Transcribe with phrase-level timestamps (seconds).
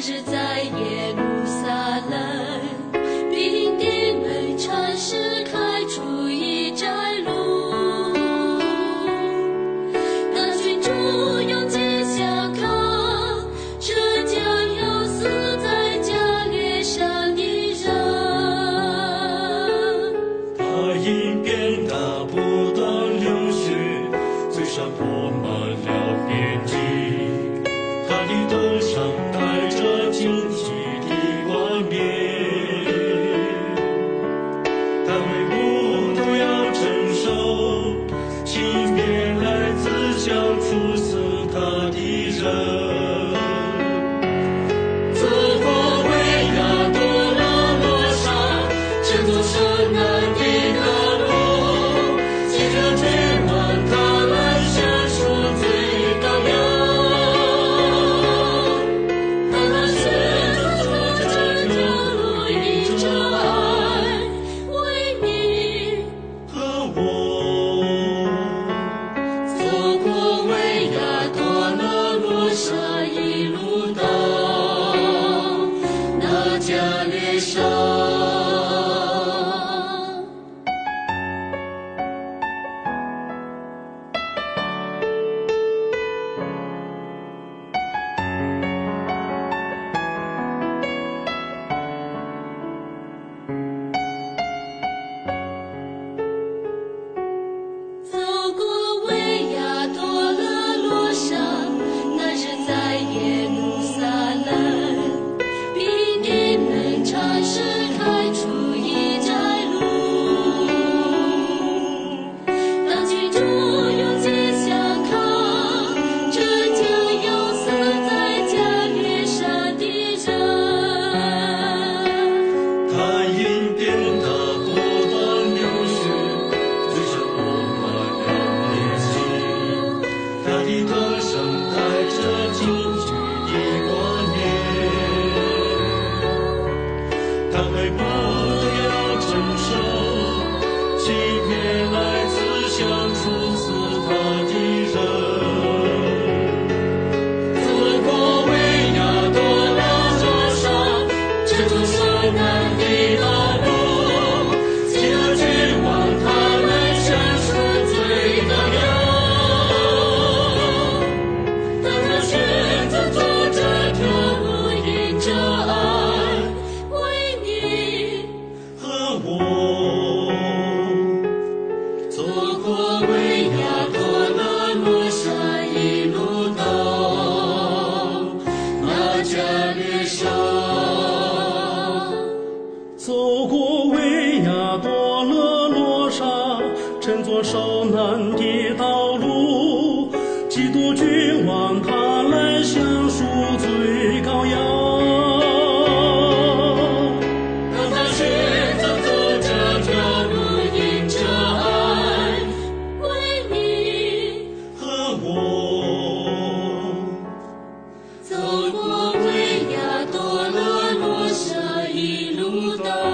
[0.00, 2.70] 日在耶路撒冷
[3.30, 6.86] 兵地每禅师开出一窄
[7.24, 8.12] 路
[10.32, 10.88] 那群猪
[13.80, 14.40] 这将
[14.76, 15.24] 要死
[15.58, 16.44] 在加
[16.80, 17.84] 山的人
[20.56, 20.62] 他
[21.88, 23.74] 打不断流血
[24.48, 24.88] 最伤
[42.48, 42.77] Hallelujah.
[107.40, 107.77] 是
[180.08, 180.26] 上，
[182.96, 183.12] 走
[183.46, 186.24] 过维亚多勒罗莎，
[186.98, 188.57] 乘坐首南天。
[212.76, 213.07] Santo.